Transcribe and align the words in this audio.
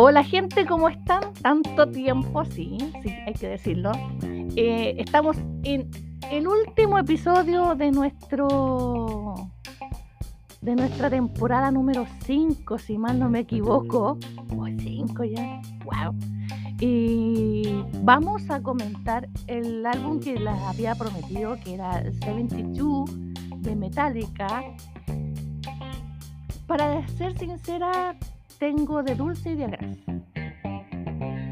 Hola 0.00 0.22
gente, 0.22 0.64
¿cómo 0.64 0.88
están? 0.88 1.34
Tanto 1.42 1.90
tiempo, 1.90 2.44
sí, 2.44 2.78
sí, 3.02 3.10
hay 3.26 3.34
que 3.34 3.48
decirlo. 3.48 3.90
Eh, 4.54 4.94
estamos 4.96 5.36
en 5.64 5.90
el 6.30 6.46
último 6.46 7.00
episodio 7.00 7.74
de 7.74 7.90
nuestro 7.90 9.34
de 10.60 10.76
nuestra 10.76 11.10
temporada 11.10 11.72
número 11.72 12.06
5, 12.26 12.78
si 12.78 12.96
mal 12.96 13.18
no 13.18 13.28
me 13.28 13.40
equivoco. 13.40 14.16
O 14.56 14.66
5 14.66 15.24
ya. 15.24 15.60
Wow. 15.84 16.14
Y 16.78 17.82
vamos 18.04 18.48
a 18.50 18.62
comentar 18.62 19.28
el 19.48 19.84
álbum 19.84 20.20
que 20.20 20.38
les 20.38 20.60
había 20.60 20.94
prometido, 20.94 21.58
que 21.64 21.74
era 21.74 22.04
72 22.04 23.10
de 23.56 23.74
Metallica. 23.74 24.62
Para 26.68 27.04
ser 27.08 27.36
sincera, 27.36 28.16
tengo 28.58 29.02
de 29.02 29.14
dulce 29.14 29.52
y 29.52 29.54
de 29.54 29.66
gras. 29.68 29.96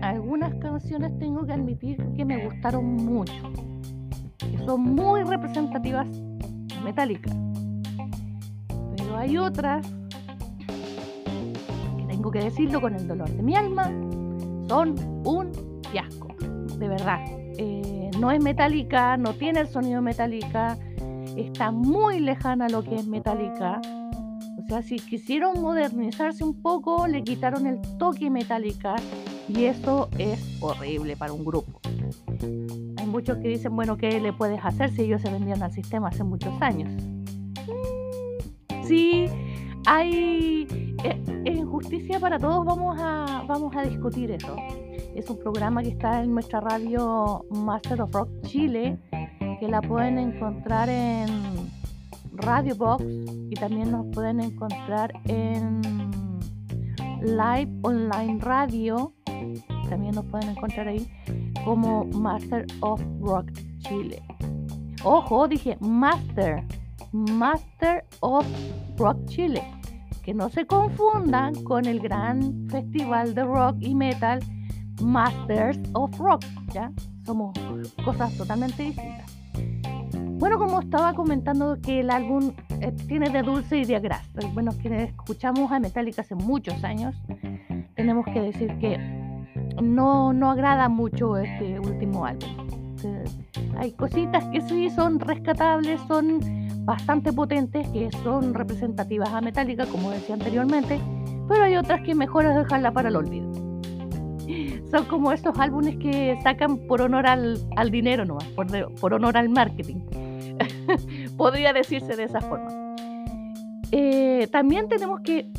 Algunas 0.03 0.55
canciones 0.57 1.17
tengo 1.19 1.47
que 1.47 1.53
admitir 1.53 1.97
que 2.17 2.25
me 2.25 2.45
gustaron 2.45 2.85
mucho, 2.97 3.53
que 4.39 4.59
son 4.65 4.83
muy 4.83 5.23
representativas 5.23 6.07
de 6.11 6.81
Metallica. 6.85 7.31
Pero 8.97 9.17
hay 9.17 9.39
otras 9.39 9.87
que 11.97 12.05
tengo 12.09 12.31
que 12.31 12.41
decirlo 12.41 12.81
con 12.81 12.95
el 12.95 13.07
dolor 13.07 13.31
de 13.31 13.43
mi 13.43 13.55
alma, 13.55 13.85
son 14.69 14.95
un 15.25 15.53
fiasco, 15.91 16.29
de 16.79 16.89
verdad. 16.89 17.21
Eh, 17.59 18.11
no 18.21 18.31
es 18.31 18.43
metálica, 18.43 19.17
no 19.17 19.33
tiene 19.33 19.61
el 19.61 19.69
sonido 19.69 20.03
metálica, 20.03 20.77
está 21.37 21.71
muy 21.71 22.21
lejana 22.21 22.69
lo 22.69 22.83
que 22.83 22.97
es 22.97 23.07
metálica 23.07 23.81
sea, 24.69 24.83
si 24.83 24.97
quisieron 24.97 25.61
modernizarse 25.61 26.45
un 26.45 26.61
poco, 26.61 27.07
le 27.07 27.23
quitaron 27.23 27.67
el 27.67 27.81
toque 27.99 28.31
metálica 28.31 28.97
y 29.49 29.65
eso 29.65 30.09
es 30.19 30.59
horrible 30.61 31.17
para 31.17 31.33
un 31.33 31.45
grupo. 31.45 31.81
Hay 32.97 33.07
muchos 33.07 33.39
que 33.39 33.49
dicen, 33.49 33.75
bueno, 33.77 33.97
¿qué 33.97 34.21
le 34.21 34.33
puedes 34.33 34.65
hacer 34.65 34.91
si 34.91 35.03
ellos 35.03 35.23
se 35.23 35.31
vendían 35.31 35.63
al 35.63 35.73
sistema 35.73 36.09
hace 36.09 36.25
muchos 36.25 36.53
años? 36.61 36.91
Mm, 37.69 38.85
sí, 38.85 39.27
hay 39.87 40.67
injusticia 41.45 42.17
eh, 42.17 42.21
para 42.21 42.39
todos, 42.39 42.65
vamos 42.65 42.97
a, 43.01 43.45
vamos 43.47 43.75
a 43.77 43.83
discutir 43.83 44.31
eso. 44.31 44.57
Es 45.15 45.31
un 45.31 45.39
programa 45.39 45.83
que 45.83 45.91
está 45.91 46.23
en 46.23 46.33
nuestra 46.33 46.61
radio 46.61 47.45
Master 47.51 48.03
of 48.03 48.13
Rock 48.13 48.29
Chile, 48.43 48.99
que 49.61 49.69
la 49.69 49.81
pueden 49.81 50.19
encontrar 50.19 50.89
en 50.89 51.66
Radio 52.39 52.75
Box 52.77 53.05
y 53.51 53.55
también 53.55 53.91
nos 53.91 54.07
pueden 54.13 54.41
encontrar 54.41 55.13
en 55.25 55.81
Live 57.23 57.73
Online 57.83 58.39
Radio. 58.41 59.13
También 59.89 60.15
nos 60.15 60.25
pueden 60.27 60.51
encontrar 60.51 60.89
ahí 60.89 61.09
como 61.65 62.05
Master 62.05 62.67
of 62.81 63.03
Rock 63.21 63.51
Chile. 63.79 64.23
Ojo, 65.05 65.47
dije 65.49 65.77
Master, 65.81 66.65
Master 67.13 68.05
of 68.21 68.47
Rock 68.97 69.25
Chile. 69.27 69.63
Que 70.23 70.35
no 70.35 70.49
se 70.49 70.67
confundan 70.67 71.55
con 71.63 71.87
el 71.87 72.01
gran 72.01 72.69
festival 72.69 73.35
de 73.35 73.45
rock 73.45 73.77
y 73.81 73.95
metal 73.95 74.41
Masters 75.01 75.79
of 75.93 76.19
Rock. 76.19 76.45
¿ya? 76.73 76.93
Somos 77.25 77.57
cosas 78.05 78.37
totalmente 78.37 78.83
distintas. 78.83 79.36
Bueno, 80.39 80.59
como 80.59 80.81
estaba 80.81 81.15
comentando 81.15 81.79
que 81.81 82.01
el 82.01 82.11
álbum 82.11 82.53
eh, 82.83 82.93
tiene 83.09 83.31
de 83.31 83.43
dulce 83.43 83.79
y 83.79 83.85
de 83.87 83.99
gras. 84.01 84.29
Bueno, 84.53 84.71
quienes 84.83 85.09
escuchamos 85.09 85.73
a 85.73 85.81
Metallica 85.81 86.21
hace 86.21 86.35
muchos 86.35 86.85
años, 86.85 87.15
tenemos 87.95 88.27
que 88.27 88.43
decir 88.43 88.77
que 88.79 88.99
no, 89.83 90.35
no 90.35 90.51
agrada 90.51 90.91
mucho 90.91 91.39
este 91.39 91.81
último 91.81 92.27
álbum. 92.27 92.51
hay 93.79 93.93
cositas 93.93 94.45
que 94.53 94.61
sí 94.61 94.91
son 94.91 95.21
rescatables, 95.21 96.03
son 96.07 96.39
bastante 96.85 97.33
potentes, 97.33 97.89
que 97.89 98.11
son 98.23 98.53
representativas 98.53 99.31
a 99.31 99.41
Metallica, 99.41 99.87
como 99.87 100.11
decía 100.11 100.35
anteriormente, 100.35 101.01
pero 101.49 101.63
hay 101.65 101.77
otras 101.77 102.03
que 102.03 102.15
mejor 102.15 102.45
es 102.45 102.55
dejarla 102.55 102.93
para 102.93 103.09
el 103.09 103.17
olvido. 103.17 103.51
Son 104.91 105.05
como 105.07 105.33
esos 105.33 105.59
álbumes 105.59 105.97
que 105.97 106.39
sacan 106.45 106.79
por 106.87 107.03
honor 107.03 107.27
al, 107.27 107.59
dinero, 107.91 108.25
no, 108.25 108.39
por, 108.55 108.69
por 109.01 109.15
honor 109.15 109.37
al 109.37 109.49
marketing 109.49 109.97
Podría 111.37 111.73
decirse 111.73 112.17
de 112.17 112.25
esa 112.25 112.41
forma. 112.41 112.87
Eh, 113.93 114.49
también 114.51 114.89
tenemos 114.89 115.21
que. 115.21 115.51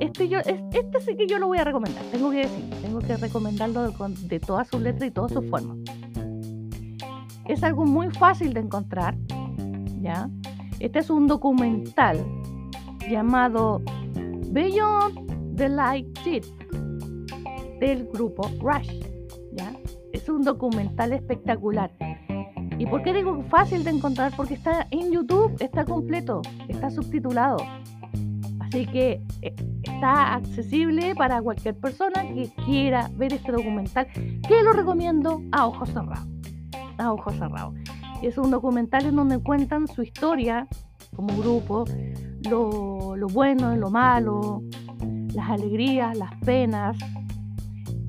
Este, 0.00 0.28
yo, 0.28 0.38
este 0.40 1.00
sí 1.00 1.16
que 1.16 1.26
yo 1.26 1.38
lo 1.38 1.46
voy 1.46 1.58
a 1.58 1.64
recomendar, 1.64 2.02
tengo 2.10 2.30
que 2.30 2.38
decir, 2.38 2.70
tengo 2.82 2.98
que 2.98 3.16
recomendarlo 3.16 3.92
de, 3.92 4.40
todas 4.40 4.66
sus 4.68 4.80
letras 4.80 5.08
y 5.08 5.10
todas 5.12 5.32
sus 5.32 5.48
formas. 5.48 5.76
Es 7.46 7.62
algo 7.62 7.84
muy 7.84 8.10
fácil 8.10 8.52
de 8.52 8.60
encontrar, 8.60 9.16
¿ya? 10.00 10.28
Este 10.80 10.98
es 10.98 11.10
un 11.10 11.28
documental 11.28 12.24
llamado 13.08 13.82
Beyond 14.50 15.56
the 15.56 15.68
Light 15.68 16.18
Sheet 16.24 16.46
del 17.78 18.06
grupo 18.06 18.50
Rush, 18.60 18.90
¿ya? 19.52 19.72
Es 20.12 20.28
un 20.28 20.42
documental 20.42 21.12
espectacular 21.12 21.92
¿Y 22.80 22.86
por 22.86 23.02
qué 23.02 23.12
digo 23.12 23.42
fácil 23.50 23.84
de 23.84 23.90
encontrar? 23.90 24.32
Porque 24.34 24.54
está 24.54 24.86
en 24.90 25.12
YouTube, 25.12 25.54
está 25.60 25.84
completo, 25.84 26.40
está 26.66 26.88
subtitulado. 26.88 27.58
Así 28.58 28.86
que 28.86 29.22
eh, 29.42 29.54
está 29.82 30.32
accesible 30.36 31.14
para 31.14 31.42
cualquier 31.42 31.78
persona 31.78 32.22
que 32.22 32.48
quiera 32.64 33.10
ver 33.16 33.34
este 33.34 33.52
documental, 33.52 34.06
que 34.14 34.62
lo 34.62 34.72
recomiendo 34.72 35.42
a 35.52 35.66
ojos 35.66 35.90
cerrados. 35.90 36.26
A 36.96 37.12
ojos 37.12 37.34
cerrados. 37.34 37.74
Es 38.22 38.38
un 38.38 38.50
documental 38.50 39.04
en 39.04 39.16
donde 39.16 39.38
cuentan 39.40 39.86
su 39.86 40.00
historia 40.00 40.66
como 41.14 41.36
grupo, 41.36 41.84
lo, 42.48 43.14
lo 43.14 43.26
bueno, 43.26 43.76
lo 43.76 43.90
malo, 43.90 44.62
las 45.34 45.50
alegrías, 45.50 46.16
las 46.16 46.34
penas, 46.46 46.96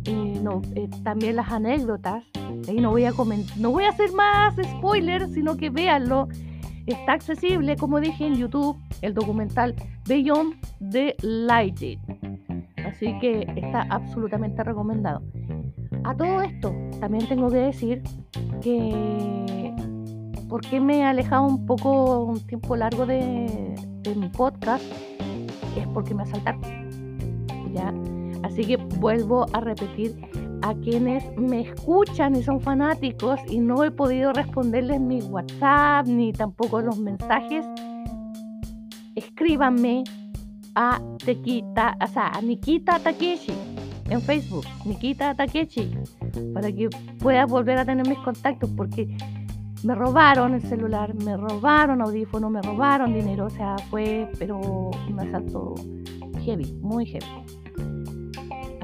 no, 0.05 0.61
eh, 0.75 0.89
también 1.03 1.35
las 1.35 1.51
anécdotas. 1.51 2.23
Y 2.67 2.79
no 2.79 2.91
voy 2.91 3.05
a 3.05 3.13
no 3.57 3.71
voy 3.71 3.83
a 3.85 3.89
hacer 3.89 4.11
más 4.13 4.55
spoilers, 4.55 5.33
sino 5.33 5.57
que 5.57 5.69
véanlo. 5.69 6.27
Está 6.85 7.13
accesible, 7.13 7.75
como 7.75 7.99
dije 7.99 8.25
en 8.25 8.35
YouTube, 8.35 8.77
el 9.01 9.13
documental 9.13 9.75
Beyond 10.07 10.55
the 10.91 11.15
Light. 11.21 11.99
Así 12.85 13.17
que 13.19 13.47
está 13.55 13.83
absolutamente 13.89 14.63
recomendado. 14.63 15.21
A 16.03 16.15
todo 16.15 16.41
esto, 16.41 16.73
también 16.99 17.27
tengo 17.27 17.49
que 17.49 17.57
decir 17.57 18.01
que 18.61 19.73
porque 20.49 20.81
me 20.81 20.97
he 20.97 21.03
alejado 21.03 21.45
un 21.45 21.65
poco, 21.65 22.25
un 22.25 22.45
tiempo 22.45 22.75
largo 22.75 23.05
de, 23.05 23.73
de 24.01 24.15
mi 24.15 24.27
podcast, 24.27 24.83
es 25.77 25.87
porque 25.93 26.13
me 26.13 26.23
asaltaron. 26.23 26.61
¿Ya? 27.73 27.93
Así 28.51 28.65
que 28.65 28.75
vuelvo 28.75 29.45
a 29.53 29.61
repetir 29.61 30.13
a 30.61 30.73
quienes 30.75 31.23
me 31.37 31.61
escuchan 31.61 32.35
y 32.35 32.43
son 32.43 32.59
fanáticos 32.59 33.39
y 33.49 33.59
no 33.59 33.85
he 33.85 33.91
podido 33.91 34.33
responderles 34.33 34.99
mi 34.99 35.21
WhatsApp 35.21 36.05
ni 36.07 36.33
tampoco 36.33 36.81
los 36.81 36.99
mensajes, 36.99 37.65
escríbanme 39.15 40.03
a 40.75 41.01
Tequita, 41.23 41.97
o 42.03 42.07
sea, 42.07 42.27
a 42.27 42.41
Nikita 42.41 42.99
Takeshi 42.99 43.53
en 44.09 44.21
Facebook, 44.21 44.65
Nikita 44.85 45.33
Takeshi, 45.33 45.89
para 46.53 46.73
que 46.73 46.89
pueda 47.19 47.45
volver 47.45 47.77
a 47.77 47.85
tener 47.85 48.05
mis 48.05 48.19
contactos 48.19 48.69
porque 48.75 49.15
me 49.83 49.95
robaron 49.95 50.55
el 50.55 50.61
celular, 50.61 51.15
me 51.15 51.37
robaron 51.37 52.01
audífono, 52.01 52.49
me 52.49 52.61
robaron 52.61 53.13
dinero, 53.13 53.45
o 53.45 53.49
sea, 53.49 53.77
fue 53.89 54.29
pero 54.37 54.59
un 54.59 55.19
asalto 55.19 55.75
heavy, 56.43 56.73
muy 56.81 57.05
heavy. 57.05 57.25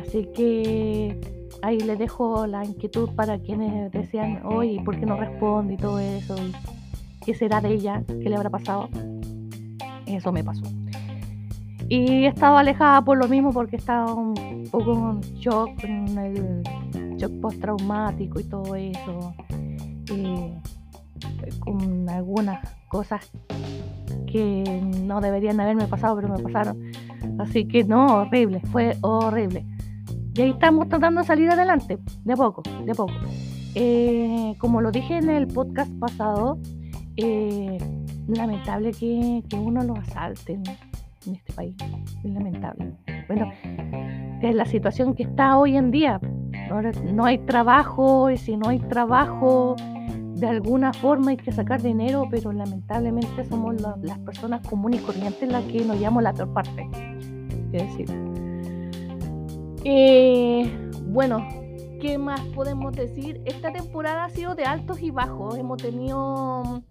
Así 0.07 0.25
que 0.33 1.19
ahí 1.62 1.80
le 1.80 1.98
dejo 1.98 2.48
la 2.48 2.63
inquietud 2.63 3.09
para 3.15 3.39
quienes 3.39 3.92
decían, 3.92 4.42
oye, 4.45 4.81
¿por 4.86 4.98
qué 4.98 5.06
no 5.06 5.18
responde 5.18 5.74
y 5.74 5.77
todo 5.77 6.00
eso? 6.00 6.33
¿Qué 7.25 7.33
será 7.33 7.59
de 7.59 7.74
ella? 7.74 8.04
¿Qué 8.07 8.30
le 8.30 8.38
habrá 8.38 8.50
pasado? 8.50 8.88
Eso 10.06 10.31
me 10.31 10.45
pasó. 10.45 10.63
Y 11.89 12.24
he 12.24 12.27
estado 12.27 12.57
alejada 12.57 13.01
por 13.01 13.18
lo 13.18 13.27
mismo 13.27 13.51
porque 13.51 13.75
estaba 13.75 14.13
un 14.13 14.63
poco 14.71 14.94
en 14.94 15.19
shock, 15.36 15.83
en 15.83 16.18
el 16.18 16.63
shock 17.18 17.42
postraumático 17.42 18.39
y 18.39 18.44
todo 18.45 18.75
eso. 18.75 19.33
Y 20.13 20.53
con 21.60 22.10
algunas 22.10 22.65
cosas 22.88 23.30
que 24.31 24.81
no 25.03 25.19
deberían 25.19 25.60
haberme 25.60 25.88
pasado, 25.88 26.15
pero 26.15 26.30
me 26.30 26.39
pasaron. 26.42 26.92
Así 27.39 27.68
que 27.68 27.83
no, 27.83 28.21
horrible, 28.21 28.62
fue 28.71 28.98
horrible. 29.01 29.65
Y 30.38 30.42
ahí 30.42 30.50
estamos 30.51 30.88
tratando 30.88 31.22
de 31.22 31.28
salir 31.28 31.50
adelante, 31.50 31.98
de 32.24 32.36
poco, 32.36 32.62
de 32.86 32.94
poco. 32.94 33.13
Eh, 33.74 34.54
como 34.60 34.81
lo 34.81 34.92
dije 34.92 35.18
en 35.18 35.31
el 35.31 35.48
podcast 35.48 35.92
pasado, 36.00 36.60
eh, 37.16 37.80
lamentable 38.28 38.92
que, 38.92 39.42
uno 39.56 39.81
lo 39.84 39.95
asalte 39.95 40.54
en 41.25 41.34
este 41.34 41.54
país. 41.54 41.75
Es 42.24 42.31
lamentable. 42.31 42.94
Bueno, 43.28 43.51
es 44.44 44.54
la 44.54 44.66
situación 44.66 45.16
que 45.16 45.24
está 45.24 45.57
hoy 45.57 45.75
en 45.75 45.89
día. 45.89 46.22
No 47.12 47.25
hay 47.25 47.39
trabajo 47.39 48.30
y 48.30 48.38
si 48.38 48.57
no 48.57 48.69
hay 48.69 48.78
trabajo, 48.78 49.75
de 50.36 50.45
alguna 50.45 50.94
forma 50.94 51.31
hay 51.31 51.38
que 51.38 51.51
sacar 51.51 51.81
dinero, 51.81 52.28
pero 52.30 52.51
lamentablemente 52.51 53.44
somos 53.45 53.81
las 53.81 54.19
personas 54.19 54.62
comunes 54.68 55.01
y 55.01 55.04
corrientes 55.04 55.51
las 55.51 55.63
que 55.63 55.84
nos 55.84 56.00
llamamos 56.00 56.22
la 56.22 56.34
peor 56.34 56.54
parte. 56.54 56.88
Es 57.72 57.98
decir. 57.98 58.37
Eh, 59.83 60.71
bueno, 61.03 61.47
¿qué 62.01 62.18
más 62.18 62.41
podemos 62.47 62.95
decir? 62.95 63.41
Esta 63.45 63.71
temporada 63.71 64.25
ha 64.25 64.29
sido 64.29 64.56
de 64.56 64.65
altos 64.65 65.01
y 65.01 65.12
bajos. 65.12 65.57
Hemos 65.57 65.81
tenido, 65.81 66.83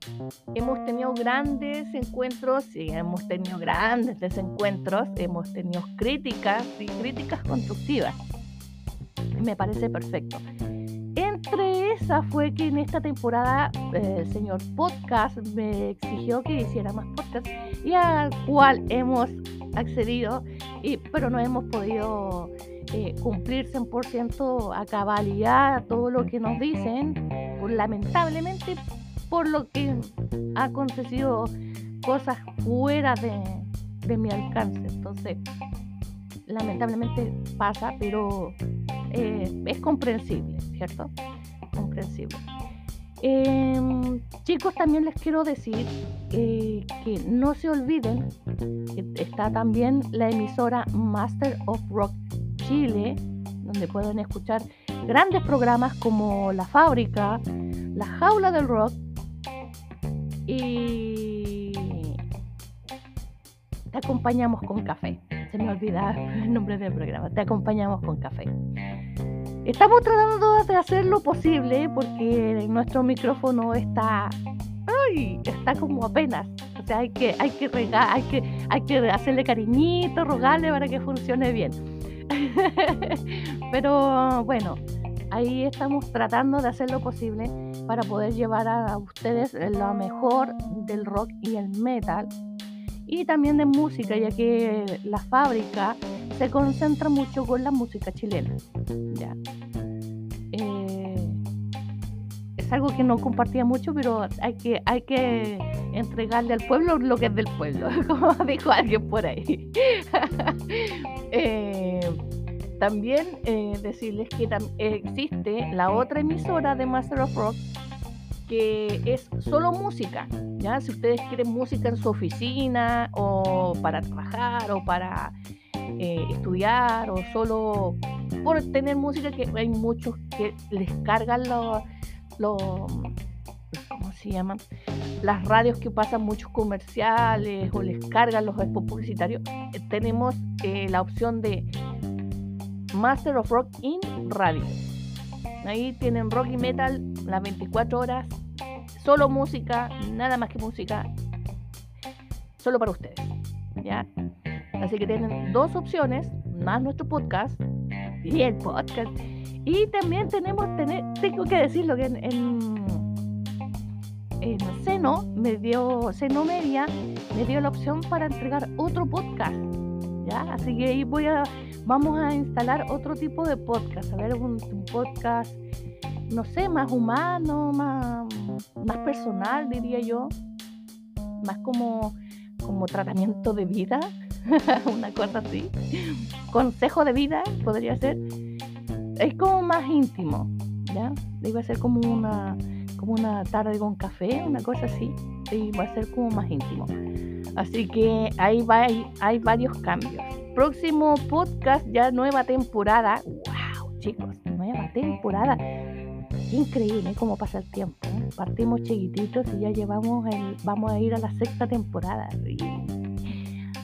hemos 0.55 0.85
tenido 0.85 1.13
grandes 1.15 1.93
encuentros 1.95 2.75
y 2.75 2.91
hemos 2.91 3.27
tenido 3.29 3.59
grandes 3.59 4.21
desencuentros. 4.21 5.09
Hemos 5.17 5.53
tenido 5.53 5.83
críticas 5.97 6.65
y 6.79 6.87
críticas 6.87 7.43
constructivas. 7.43 8.15
Me 9.41 9.57
parece 9.57 9.91
perfecto. 9.91 10.39
Esas 12.01 12.27
fue 12.27 12.53
que 12.53 12.69
en 12.69 12.79
esta 12.79 13.01
temporada 13.01 13.71
eh, 13.95 14.17
el 14.19 14.33
señor 14.33 14.61
podcast 14.77 15.39
me 15.55 15.91
exigió 15.91 16.43
que 16.43 16.61
hiciera 16.61 16.93
más 16.93 17.07
podcast 17.17 17.47
y 17.85 17.95
al 17.95 18.31
cual 18.47 18.85
hemos 18.91 19.31
accedido, 19.75 20.45
y, 20.83 20.99
pero 20.99 21.31
no 21.31 21.39
hemos 21.39 21.65
podido 21.65 22.51
eh, 22.93 23.15
cumplir 23.23 23.71
100% 23.73 24.73
a 24.75 24.87
cabalidad 24.87 25.85
todo 25.87 26.11
lo 26.11 26.27
que 26.27 26.39
nos 26.39 26.59
dicen, 26.61 27.15
lamentablemente 27.67 28.77
por 29.29 29.49
lo 29.49 29.69
que 29.71 29.95
ha 30.55 30.65
acontecido 30.65 31.45
cosas 32.05 32.39
fuera 32.63 33.15
de, 33.15 33.43
de 34.07 34.17
mi 34.17 34.31
alcance. 34.31 34.87
Entonces, 34.87 35.39
lamentablemente 36.47 37.33
pasa, 37.57 37.93
pero 37.99 38.53
eh, 39.13 39.63
es 39.67 39.81
comprensible, 39.81 40.61
¿cierto? 40.77 41.11
Em, 43.23 44.21
chicos, 44.45 44.75
también 44.75 45.05
les 45.05 45.15
quiero 45.15 45.43
decir 45.43 45.87
eh, 46.33 46.87
que 47.05 47.19
no 47.27 47.55
se 47.55 47.71
olviden 47.71 48.29
que 49.15 49.23
está 49.23 49.51
también 49.51 50.03
la 50.13 50.29
emisora 50.29 50.85
Master 50.93 51.57
of 51.67 51.81
Rock 51.91 52.13
Chile, 52.57 53.17
donde 53.63 53.89
pueden 53.89 54.19
escuchar 54.19 54.63
grandes 55.07 55.43
programas 55.43 55.95
como 55.95 56.53
La 56.53 56.67
Fábrica, 56.67 57.41
La 57.95 58.07
Jaula 58.07 58.53
del 58.53 58.69
Rock 58.69 58.93
y 60.47 61.73
te 63.91 63.99
acompañamos 63.99 64.61
con 64.63 64.85
café 64.85 65.21
se 65.51 65.59
me 65.59 65.71
olvida 65.71 66.11
el 66.11 66.53
nombre 66.53 66.79
del 66.79 66.93
programa. 66.93 67.31
Te 67.31 67.41
acompañamos 67.41 68.01
con 68.03 68.17
café. 68.17 68.45
Estamos 69.67 70.01
tratando 70.01 70.63
de 70.63 70.77
hacer 70.77 71.05
lo 71.07 71.21
posible 71.21 71.89
porque 71.93 72.65
nuestro 72.69 73.03
micrófono 73.03 73.75
está, 73.75 74.31
ay, 74.87 75.41
está 75.45 75.75
como 75.75 76.05
apenas. 76.05 76.47
O 76.81 76.87
sea, 76.87 76.99
hay 76.99 77.11
que, 77.11 77.35
hay 77.41 77.51
que 77.51 77.67
regar, 77.67 78.09
hay 78.13 78.23
que, 78.23 78.67
hay 78.71 78.81
que 78.83 79.11
hacerle 79.11 79.43
cariñito, 79.43 80.25
rogarle 80.25 80.71
para 80.71 80.87
que 80.87 81.01
funcione 81.01 81.51
bien. 81.51 81.73
Pero 83.73 84.45
bueno, 84.45 84.77
ahí 85.33 85.65
estamos 85.65 86.13
tratando 86.13 86.63
de 86.63 86.69
hacer 86.69 86.93
lo 86.93 87.01
posible 87.01 87.51
para 87.89 88.05
poder 88.05 88.35
llevar 88.35 88.69
a 88.69 88.97
ustedes 88.97 89.53
lo 89.53 89.95
mejor 89.95 90.55
del 90.87 91.05
rock 91.05 91.31
y 91.41 91.57
el 91.57 91.71
metal 91.71 92.29
y 93.07 93.25
también 93.25 93.57
de 93.57 93.67
música, 93.67 94.17
ya 94.17 94.31
que 94.31 95.01
la 95.05 95.19
fábrica 95.19 95.97
se 96.39 96.51
concentra 96.51 97.09
mucho 97.09 97.47
con 97.47 97.63
la 97.63 97.71
música 97.71 98.13
chilena. 98.13 98.57
Eh, 100.53 101.15
es 102.57 102.73
algo 102.73 102.89
que 102.97 103.05
no 103.05 103.19
compartía 103.19 103.65
mucho, 103.65 103.95
pero 103.95 104.27
hay 104.41 104.55
que, 104.55 104.83
hay 104.85 105.03
que 105.03 105.59
entregarle 105.93 106.55
al 106.55 106.67
pueblo 106.67 106.99
lo 106.99 107.17
que 107.17 107.27
es 107.27 107.35
del 107.35 107.49
pueblo, 107.57 107.89
como 108.09 108.33
dijo 108.45 108.71
alguien 108.71 109.09
por 109.09 109.27
ahí. 109.27 109.71
Eh, 111.33 112.01
también 112.79 113.27
eh, 113.45 113.77
decirles 113.83 114.29
que 114.29 114.49
existe 114.79 115.69
la 115.73 115.91
otra 115.91 116.21
emisora 116.21 116.75
de 116.77 116.87
Master 116.87 117.21
of 117.21 117.35
Rock 117.35 117.57
que 118.47 119.03
es 119.05 119.29
solo 119.41 119.73
música, 119.73 120.29
¿ya? 120.59 120.81
Si 120.81 120.91
ustedes 120.91 121.21
quieren 121.29 121.49
música 121.49 121.89
en 121.89 121.97
su 121.97 122.09
oficina 122.09 123.11
o 123.13 123.75
para 123.83 124.01
trabajar 124.01 124.71
o 124.71 124.85
para 124.85 125.33
eh, 125.99 126.25
estudiar 126.31 127.11
o 127.11 127.17
solo 127.33 127.97
por 128.45 128.63
tener 128.73 128.97
música, 128.97 129.31
que 129.31 129.51
hay 129.55 129.69
muchos 129.69 130.17
que 130.37 130.55
les 130.71 130.91
cargan 131.05 131.43
los, 131.49 131.83
¿cómo 133.89 134.13
se 134.13 134.31
llaman? 134.31 134.59
Las 135.23 135.45
radios 135.45 135.79
que 135.79 135.91
pasan 135.91 136.23
muchos 136.23 136.51
comerciales 136.51 137.71
o 137.73 137.83
les 137.83 138.05
cargan 138.07 138.47
los 138.47 138.57
spots 138.57 138.87
publicitarios. 138.89 139.43
Eh, 139.75 139.81
tenemos 139.89 140.35
eh, 140.63 140.89
la 140.89 141.01
opción 141.01 141.41
de 141.41 141.65
Master 142.95 143.37
of 143.37 143.51
Rock 143.51 143.69
in 143.83 144.01
Radio 144.31 144.63
Ahí 145.67 145.93
tienen 145.95 146.31
rock 146.31 146.47
y 146.53 146.57
metal 146.57 147.03
las 147.25 147.43
24 147.43 147.99
horas, 147.99 148.27
solo 149.05 149.29
música, 149.29 149.89
nada 150.13 150.37
más 150.37 150.49
que 150.49 150.59
música, 150.59 151.05
solo 152.59 152.79
para 152.79 152.93
ustedes. 152.93 153.17
¿ya? 153.83 154.07
Así 154.75 154.99
que 154.99 155.07
tienen 155.07 155.53
dos 155.53 155.75
opciones, 155.75 156.31
más 156.63 156.83
nuestro 156.83 157.07
podcast 157.07 157.61
y 158.25 158.43
el 158.43 158.57
podcast. 158.59 159.11
Y 159.65 159.89
también 159.89 160.29
tenemos, 160.29 160.65
tener, 160.77 161.03
tengo 161.21 161.45
que 161.45 161.57
decirlo 161.57 161.97
que 161.97 162.07
en, 162.07 162.17
en, 162.25 162.85
en 164.41 164.85
Seno 164.85 165.25
me 165.35 165.57
dio, 165.57 166.13
Seno 166.13 166.45
Media 166.45 166.87
me 167.35 167.45
dio 167.45 167.61
la 167.61 167.71
opción 167.71 168.01
para 168.03 168.27
entregar 168.27 168.69
otro 168.77 169.07
podcast. 169.07 169.57
Así 170.31 170.77
que 170.77 170.87
ahí 170.87 171.05
voy 171.05 171.27
a 171.27 171.43
vamos 171.87 172.19
a 172.19 172.35
instalar 172.35 172.85
otro 172.91 173.15
tipo 173.15 173.47
de 173.47 173.57
podcast, 173.57 174.13
a 174.13 174.17
ver, 174.17 174.35
un, 174.35 174.59
podcast, 174.93 175.55
no 176.33 176.45
sé, 176.45 176.69
más 176.69 176.91
humano, 176.91 177.73
más, 177.73 178.27
más 178.85 178.99
personal, 178.99 179.69
diría 179.71 180.01
yo, 180.01 180.29
más 181.47 181.59
como, 181.59 182.13
como 182.63 182.87
tratamiento 182.87 183.53
de 183.53 183.65
vida, 183.65 184.01
una 184.93 185.13
cosa 185.13 185.39
así, 185.39 185.71
consejo 186.53 187.05
de 187.05 187.13
vida 187.13 187.43
podría 187.65 187.97
ser, 187.97 188.19
es 189.19 189.35
como 189.35 189.63
más 189.63 189.89
íntimo, 189.89 190.51
¿ya? 190.93 191.13
Iba 191.45 191.61
a 191.61 191.63
ser 191.63 191.79
como 191.79 192.01
una, 192.01 192.59
como 192.97 193.13
una 193.13 193.45
tarde 193.45 193.79
con 193.79 193.95
café, 193.95 194.43
una 194.45 194.61
cosa 194.61 194.87
así, 194.87 195.15
y 195.53 195.71
va 195.71 195.85
a 195.85 195.95
ser 195.95 196.11
como 196.11 196.31
más 196.31 196.51
íntimo. 196.51 196.85
Así 197.57 197.89
que 197.89 198.31
ahí 198.39 198.63
va, 198.63 198.87
hay 199.21 199.39
varios 199.39 199.79
cambios 199.79 200.23
próximo 200.57 201.17
podcast, 201.29 201.87
ya 201.93 202.11
nueva 202.11 202.43
temporada. 202.43 203.21
¡Wow, 203.27 203.99
chicos! 203.99 204.37
Nueva 204.47 204.91
temporada. 204.95 205.59
Increíble 206.51 207.13
cómo 207.15 207.37
pasa 207.37 207.59
el 207.59 207.71
tiempo. 207.71 207.99
¿eh? 208.09 208.31
Partimos 208.35 208.83
chiquititos 208.83 209.47
y 209.53 209.61
ya 209.61 209.71
llevamos 209.71 210.27
el, 210.35 210.57
vamos 210.65 210.91
a 210.91 210.99
ir 210.99 211.15
a 211.15 211.19
la 211.19 211.31
sexta 211.33 211.67
temporada. 211.67 212.31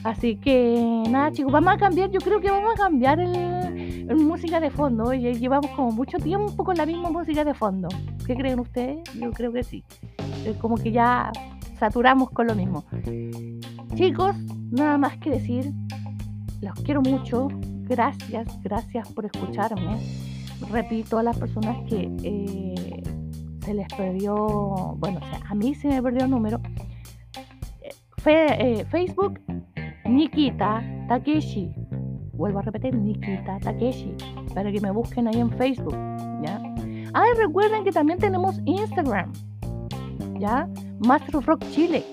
Así 0.03 0.37
que 0.37 1.03
nada, 1.11 1.31
chicos, 1.31 1.51
vamos 1.51 1.75
a 1.75 1.77
cambiar. 1.77 2.09
Yo 2.09 2.19
creo 2.21 2.41
que 2.41 2.49
vamos 2.49 2.73
a 2.73 2.77
cambiar 2.77 3.19
el, 3.19 4.15
música 4.15 4.59
de 4.59 4.71
fondo. 4.71 5.13
Llevamos 5.13 5.69
como 5.75 5.91
mucho 5.91 6.17
tiempo 6.17 6.63
con 6.63 6.75
la 6.75 6.87
misma 6.87 7.11
música 7.11 7.45
de 7.45 7.53
fondo. 7.53 7.87
¿Qué 8.25 8.35
creen 8.35 8.59
ustedes? 8.59 9.03
Yo 9.13 9.31
creo 9.31 9.53
que 9.53 9.63
sí. 9.63 9.83
Como 10.59 10.75
que 10.75 10.91
ya 10.91 11.31
saturamos 11.77 12.31
con 12.31 12.47
lo 12.47 12.55
mismo. 12.55 12.83
Chicos, 13.95 14.35
nada 14.71 14.97
más 14.97 15.17
que 15.17 15.29
decir 15.29 15.71
los 16.61 16.73
quiero 16.81 17.01
mucho. 17.01 17.47
Gracias, 17.83 18.47
gracias 18.63 19.11
por 19.11 19.25
escucharme. 19.25 19.99
Repito 20.71 21.19
a 21.19 21.23
las 21.23 21.37
personas 21.37 21.77
que 21.87 22.09
eh, 22.23 23.03
se 23.63 23.73
les 23.73 23.87
perdió, 23.95 24.95
bueno, 24.97 25.19
o 25.21 25.29
sea, 25.29 25.41
a 25.47 25.53
mí 25.53 25.75
se 25.75 25.89
me 25.89 26.01
perdió 26.01 26.25
el 26.25 26.31
número. 26.31 26.59
Eh, 28.25 28.85
Facebook, 28.89 29.39
Nikita 30.05 30.81
Takeshi. 31.07 31.71
Vuelvo 32.33 32.59
a 32.59 32.61
repetir, 32.63 32.95
Nikita 32.95 33.59
Takeshi, 33.59 34.15
para 34.55 34.71
que 34.71 34.81
me 34.81 34.89
busquen 34.91 35.27
ahí 35.27 35.39
en 35.39 35.51
Facebook, 35.51 35.95
¿ya? 36.41 36.59
Ah, 37.13 37.25
recuerden 37.37 37.83
que 37.83 37.91
también 37.91 38.17
tenemos 38.17 38.59
Instagram, 38.65 39.31
¿ya? 40.39 40.67
Master 41.05 41.43
Rock 41.45 41.63
Chile, 41.71 42.03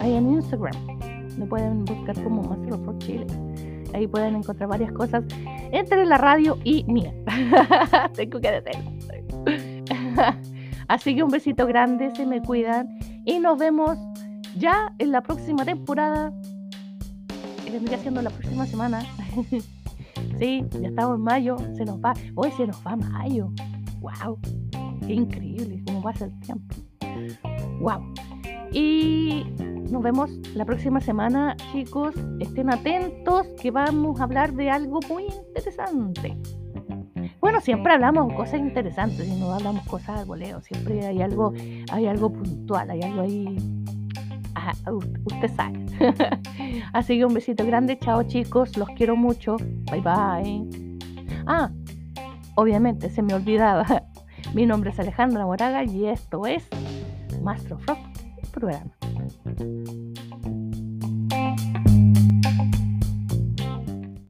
ahí 0.00 0.14
en 0.14 0.32
Instagram. 0.32 1.01
Me 1.38 1.46
pueden 1.46 1.84
buscar 1.84 2.22
como 2.22 2.42
Master 2.42 2.74
of 2.74 2.98
Chile. 2.98 3.26
Ahí 3.94 4.06
pueden 4.06 4.36
encontrar 4.36 4.68
varias 4.68 4.92
cosas 4.92 5.24
entre 5.70 6.04
la 6.06 6.18
radio 6.18 6.58
y 6.64 6.84
mía. 6.84 7.12
Tengo 8.14 8.40
que 8.40 8.50
decir. 8.50 8.82
Así 10.88 11.14
que 11.14 11.22
un 11.22 11.30
besito 11.30 11.66
grande, 11.66 12.10
se 12.14 12.26
me 12.26 12.42
cuidan 12.42 12.98
y 13.24 13.38
nos 13.38 13.58
vemos 13.58 13.98
ya 14.56 14.92
en 14.98 15.12
la 15.12 15.22
próxima 15.22 15.64
temporada. 15.64 16.32
Que 17.64 17.70
vendría 17.70 17.98
siendo 17.98 18.22
la 18.22 18.30
próxima 18.30 18.66
semana. 18.66 19.02
Sí, 20.38 20.64
ya 20.80 20.88
estamos 20.88 21.16
en 21.16 21.22
mayo, 21.22 21.56
se 21.74 21.84
nos 21.84 21.98
va, 21.98 22.14
hoy 22.34 22.50
se 22.52 22.66
nos 22.66 22.76
va 22.86 22.96
mayo. 22.96 23.52
¡Wow! 24.00 24.38
¡Qué 25.06 25.14
increíble 25.14 25.82
cómo 25.86 26.02
pasa 26.02 26.26
el 26.26 26.40
tiempo! 26.40 26.74
¡Wow! 27.80 28.12
Y 28.72 29.44
nos 29.90 30.02
vemos 30.02 30.30
la 30.54 30.64
próxima 30.64 31.00
semana, 31.00 31.56
chicos. 31.72 32.14
Estén 32.40 32.70
atentos 32.70 33.46
que 33.60 33.70
vamos 33.70 34.20
a 34.20 34.24
hablar 34.24 34.54
de 34.54 34.70
algo 34.70 35.00
muy 35.08 35.24
interesante. 35.24 36.36
Bueno, 37.40 37.60
siempre 37.60 37.92
hablamos 37.92 38.32
cosas 38.32 38.60
interesantes 38.60 39.28
y 39.28 39.38
no 39.38 39.52
hablamos 39.52 39.86
cosas 39.86 40.20
al 40.20 40.24
voleo. 40.24 40.62
Siempre 40.62 41.06
hay 41.06 41.20
algo, 41.20 41.52
hay 41.90 42.06
algo 42.06 42.32
puntual, 42.32 42.90
hay 42.90 43.02
algo 43.02 43.20
ahí. 43.20 43.56
usted 45.24 45.50
sabe. 45.54 45.84
Así 46.94 47.18
que 47.18 47.26
un 47.26 47.34
besito 47.34 47.66
grande. 47.66 47.98
Chao, 47.98 48.22
chicos. 48.22 48.76
Los 48.78 48.88
quiero 48.90 49.16
mucho. 49.16 49.56
Bye, 49.90 50.00
bye. 50.00 50.98
Ah, 51.46 51.70
obviamente 52.54 53.10
se 53.10 53.20
me 53.20 53.34
olvidaba. 53.34 53.84
Mi 54.54 54.64
nombre 54.64 54.90
es 54.90 54.98
Alejandra 54.98 55.44
Moraga 55.44 55.84
y 55.84 56.06
esto 56.06 56.46
es 56.46 56.66
Master 57.42 57.76
Rock 57.86 58.11
programa. 58.62 60.21